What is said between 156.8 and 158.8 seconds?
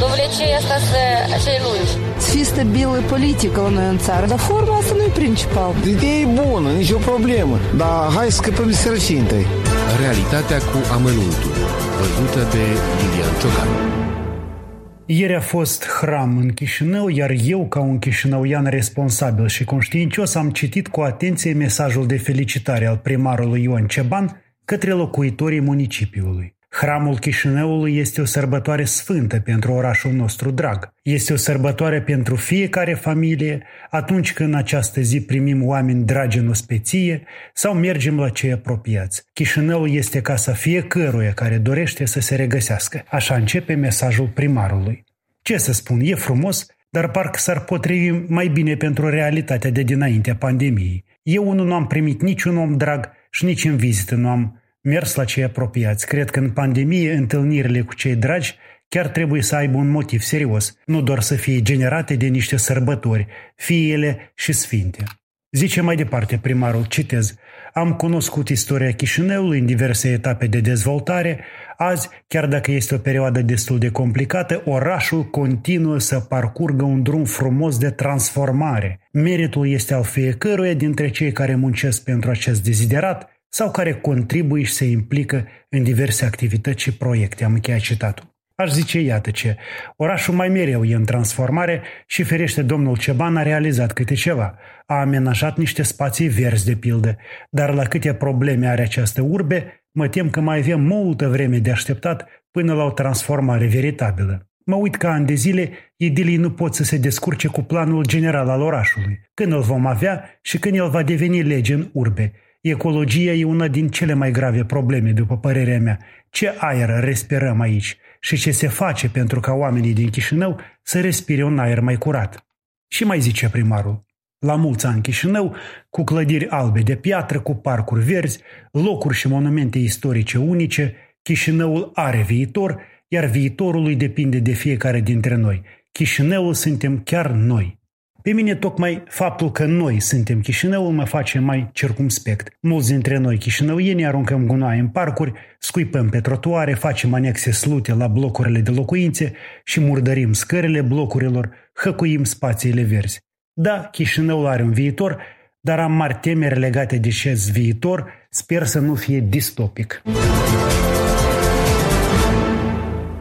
de acest viitor, sper să